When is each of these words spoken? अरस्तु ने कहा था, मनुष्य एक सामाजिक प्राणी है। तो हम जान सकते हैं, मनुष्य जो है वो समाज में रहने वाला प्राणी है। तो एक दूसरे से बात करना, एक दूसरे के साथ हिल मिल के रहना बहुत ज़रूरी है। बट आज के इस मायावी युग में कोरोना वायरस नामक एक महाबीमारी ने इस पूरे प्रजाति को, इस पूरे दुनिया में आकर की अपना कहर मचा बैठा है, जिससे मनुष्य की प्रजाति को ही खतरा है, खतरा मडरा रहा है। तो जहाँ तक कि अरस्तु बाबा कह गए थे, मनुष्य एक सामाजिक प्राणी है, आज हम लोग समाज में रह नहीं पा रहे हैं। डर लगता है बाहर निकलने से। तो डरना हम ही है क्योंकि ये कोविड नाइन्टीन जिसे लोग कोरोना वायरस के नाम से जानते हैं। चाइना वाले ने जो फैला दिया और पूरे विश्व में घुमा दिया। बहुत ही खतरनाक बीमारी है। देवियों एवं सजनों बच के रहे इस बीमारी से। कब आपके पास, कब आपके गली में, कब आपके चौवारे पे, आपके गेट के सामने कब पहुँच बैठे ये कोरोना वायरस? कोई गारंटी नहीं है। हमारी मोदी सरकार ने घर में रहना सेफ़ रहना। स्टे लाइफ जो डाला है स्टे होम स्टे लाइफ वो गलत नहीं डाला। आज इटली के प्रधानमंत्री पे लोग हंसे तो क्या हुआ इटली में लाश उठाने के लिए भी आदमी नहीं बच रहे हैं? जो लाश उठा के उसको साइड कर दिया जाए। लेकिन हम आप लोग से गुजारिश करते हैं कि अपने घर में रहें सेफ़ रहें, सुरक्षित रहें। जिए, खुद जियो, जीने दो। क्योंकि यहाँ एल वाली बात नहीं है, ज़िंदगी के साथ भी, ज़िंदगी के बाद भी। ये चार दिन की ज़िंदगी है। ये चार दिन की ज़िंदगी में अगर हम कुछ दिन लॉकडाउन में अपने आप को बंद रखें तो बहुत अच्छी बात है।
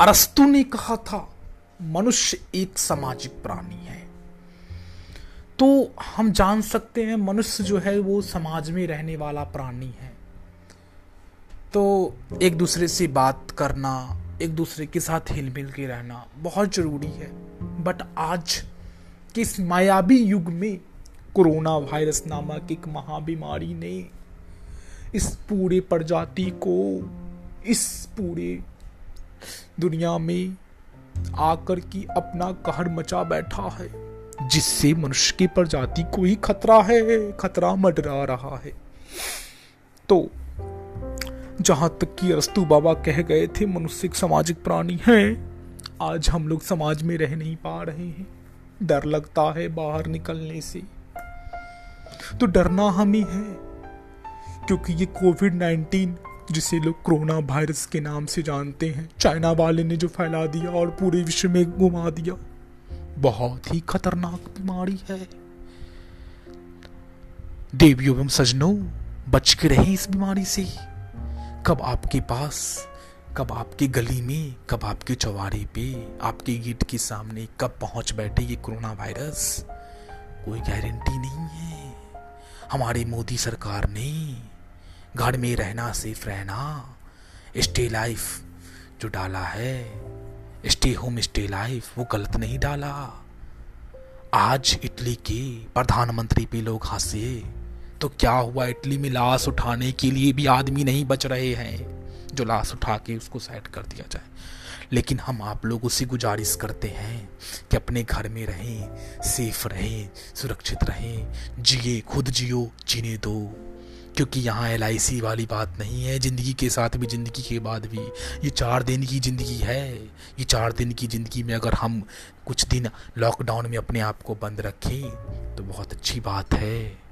अरस्तु 0.00 0.44
ने 0.44 0.62
कहा 0.64 0.96
था, 0.96 1.28
मनुष्य 1.82 2.38
एक 2.54 2.78
सामाजिक 2.78 3.32
प्राणी 3.32 3.86
है। 3.86 4.08
तो 5.58 5.94
हम 6.16 6.30
जान 6.32 6.62
सकते 6.62 7.04
हैं, 7.04 7.16
मनुष्य 7.16 7.64
जो 7.64 7.78
है 7.78 7.98
वो 7.98 8.22
समाज 8.22 8.70
में 8.70 8.86
रहने 8.86 9.16
वाला 9.16 9.44
प्राणी 9.44 9.94
है। 10.00 10.12
तो 11.72 12.14
एक 12.42 12.56
दूसरे 12.56 12.88
से 12.88 13.06
बात 13.06 13.50
करना, 13.50 14.20
एक 14.42 14.50
दूसरे 14.50 14.86
के 14.86 15.00
साथ 15.00 15.20
हिल 15.30 15.50
मिल 15.50 15.70
के 15.72 15.86
रहना 15.86 16.26
बहुत 16.36 16.74
ज़रूरी 16.74 17.10
है। 17.10 17.30
बट 17.84 18.02
आज 18.18 18.64
के 19.34 19.40
इस 19.40 19.60
मायावी 19.60 20.18
युग 20.18 20.48
में 20.48 20.80
कोरोना 21.34 21.76
वायरस 21.76 22.22
नामक 22.26 22.72
एक 22.72 22.88
महाबीमारी 22.88 23.74
ने 23.74 24.06
इस 25.14 25.26
पूरे 25.26 25.80
प्रजाति 25.80 26.50
को, 26.66 27.10
इस 27.66 28.06
पूरे 28.06 28.62
दुनिया 29.80 30.18
में 30.18 30.56
आकर 31.38 31.80
की 31.80 32.06
अपना 32.16 32.50
कहर 32.66 32.88
मचा 32.88 33.22
बैठा 33.24 33.68
है, 33.68 33.88
जिससे 34.48 34.94
मनुष्य 34.94 35.34
की 35.38 35.46
प्रजाति 35.46 36.02
को 36.02 36.24
ही 36.24 36.34
खतरा 36.34 36.80
है, 36.82 37.32
खतरा 37.32 37.74
मडरा 37.74 38.24
रहा 38.24 38.56
है। 38.64 38.72
तो 40.08 40.30
जहाँ 41.60 41.88
तक 42.00 42.16
कि 42.20 42.32
अरस्तु 42.32 42.64
बाबा 42.64 42.94
कह 42.94 43.22
गए 43.22 43.46
थे, 43.46 43.66
मनुष्य 43.66 44.06
एक 44.06 44.14
सामाजिक 44.14 44.62
प्राणी 44.64 45.00
है, 45.06 45.50
आज 46.02 46.28
हम 46.30 46.48
लोग 46.48 46.62
समाज 46.62 47.02
में 47.02 47.16
रह 47.16 47.36
नहीं 47.36 47.56
पा 47.56 47.82
रहे 47.82 48.06
हैं। 48.06 48.26
डर 48.82 49.04
लगता 49.04 49.42
है 49.52 49.68
बाहर 49.68 50.06
निकलने 50.06 50.60
से। 50.60 50.82
तो 52.40 52.46
डरना 52.46 52.88
हम 52.90 53.12
ही 53.12 53.20
है 53.20 53.70
क्योंकि 54.66 54.92
ये 54.92 55.06
कोविड 55.06 55.54
नाइन्टीन 55.54 56.16
जिसे 56.50 56.80
लोग 56.80 57.02
कोरोना 57.02 57.38
वायरस 57.38 57.86
के 57.86 58.00
नाम 58.00 58.26
से 58.26 58.42
जानते 58.42 58.90
हैं। 58.90 59.10
चाइना 59.18 59.52
वाले 59.52 59.84
ने 59.84 59.96
जो 59.96 60.08
फैला 60.08 60.46
दिया 60.46 60.70
और 60.70 60.90
पूरे 60.90 61.22
विश्व 61.22 61.50
में 61.50 61.78
घुमा 61.78 62.10
दिया। 62.10 62.34
बहुत 63.18 63.74
ही 63.74 63.80
खतरनाक 63.80 64.40
बीमारी 64.58 65.00
है। 65.10 65.28
देवियों 67.74 68.16
एवं 68.16 68.28
सजनों 68.28 68.88
बच 69.28 69.54
के 69.54 69.68
रहे 69.68 69.92
इस 69.92 70.10
बीमारी 70.10 70.44
से। 70.44 70.64
कब 71.66 71.78
आपके 71.82 72.20
पास, 72.20 72.88
कब 73.36 73.52
आपके 73.52 73.86
गली 73.86 74.22
में, 74.22 74.54
कब 74.70 74.80
आपके 74.84 75.14
चौवारे 75.14 75.66
पे, 75.74 76.08
आपके 76.22 76.58
गेट 76.58 76.84
के 76.84 76.98
सामने 76.98 77.48
कब 77.60 77.74
पहुँच 77.80 78.12
बैठे 78.12 78.42
ये 78.42 78.56
कोरोना 78.56 78.92
वायरस? 78.92 79.66
कोई 80.44 80.60
गारंटी 80.60 81.18
नहीं 81.18 81.48
है। 81.48 81.94
हमारी 82.72 83.04
मोदी 83.04 83.36
सरकार 83.36 83.90
ने 83.90 84.36
घर 85.16 85.36
में 85.36 85.56
रहना 85.56 85.92
सेफ़ 85.92 86.26
रहना। 86.26 86.96
स्टे 87.56 87.88
लाइफ 87.88 88.42
जो 89.00 89.08
डाला 89.08 89.44
है 89.44 90.02
स्टे 90.66 90.92
होम 90.92 91.20
स्टे 91.20 91.48
लाइफ 91.48 91.98
वो 91.98 92.04
गलत 92.12 92.36
नहीं 92.36 92.58
डाला। 92.58 93.24
आज 94.34 94.78
इटली 94.84 95.14
के 95.14 95.58
प्रधानमंत्री 95.58 96.46
पे 96.46 96.60
लोग 96.60 96.86
हंसे 96.86 97.44
तो 98.00 98.08
क्या 98.08 98.32
हुआ 98.32 98.66
इटली 98.66 98.98
में 98.98 99.10
लाश 99.10 99.48
उठाने 99.48 99.92
के 99.92 100.10
लिए 100.10 100.32
भी 100.32 100.46
आदमी 100.46 100.84
नहीं 100.84 101.04
बच 101.04 101.26
रहे 101.26 101.54
हैं? 101.54 102.00
जो 102.34 102.44
लाश 102.44 102.72
उठा 102.72 102.96
के 102.96 103.16
उसको 103.16 103.38
साइड 103.38 103.66
कर 103.66 103.82
दिया 103.82 104.04
जाए। 104.12 104.22
लेकिन 104.92 105.20
हम 105.20 105.42
आप 105.42 105.66
लोग 105.66 105.90
से 105.90 106.04
गुजारिश 106.04 106.56
करते 106.56 106.88
हैं 106.88 107.28
कि 107.70 107.76
अपने 107.76 108.02
घर 108.02 108.28
में 108.28 108.46
रहें 108.46 108.88
सेफ़ 109.22 109.68
रहें, 109.68 110.10
सुरक्षित 110.34 110.84
रहें। 110.84 111.32
जिए, 111.58 112.00
खुद 112.00 112.28
जियो, 112.28 112.70
जीने 112.88 113.16
दो। 113.16 113.66
क्योंकि 114.16 114.40
यहाँ 114.40 114.68
एल 114.68 114.82
वाली 115.22 115.46
बात 115.46 115.78
नहीं 115.78 116.04
है, 116.04 116.18
ज़िंदगी 116.18 116.52
के 116.52 116.68
साथ 116.70 116.96
भी, 116.96 117.06
ज़िंदगी 117.06 117.42
के 117.42 117.58
बाद 117.58 117.86
भी। 117.86 118.00
ये 118.44 118.50
चार 118.50 118.82
दिन 118.82 119.02
की 119.02 119.20
ज़िंदगी 119.20 119.56
है। 119.56 119.94
ये 120.38 120.44
चार 120.44 120.72
दिन 120.72 120.92
की 120.92 121.06
ज़िंदगी 121.06 121.42
में 121.42 121.54
अगर 121.54 121.74
हम 121.74 122.02
कुछ 122.46 122.66
दिन 122.68 122.88
लॉकडाउन 123.18 123.70
में 123.70 123.76
अपने 123.78 124.00
आप 124.00 124.22
को 124.22 124.34
बंद 124.34 124.60
रखें 124.60 125.56
तो 125.56 125.62
बहुत 125.62 125.92
अच्छी 125.92 126.20
बात 126.20 126.54
है। 126.54 127.09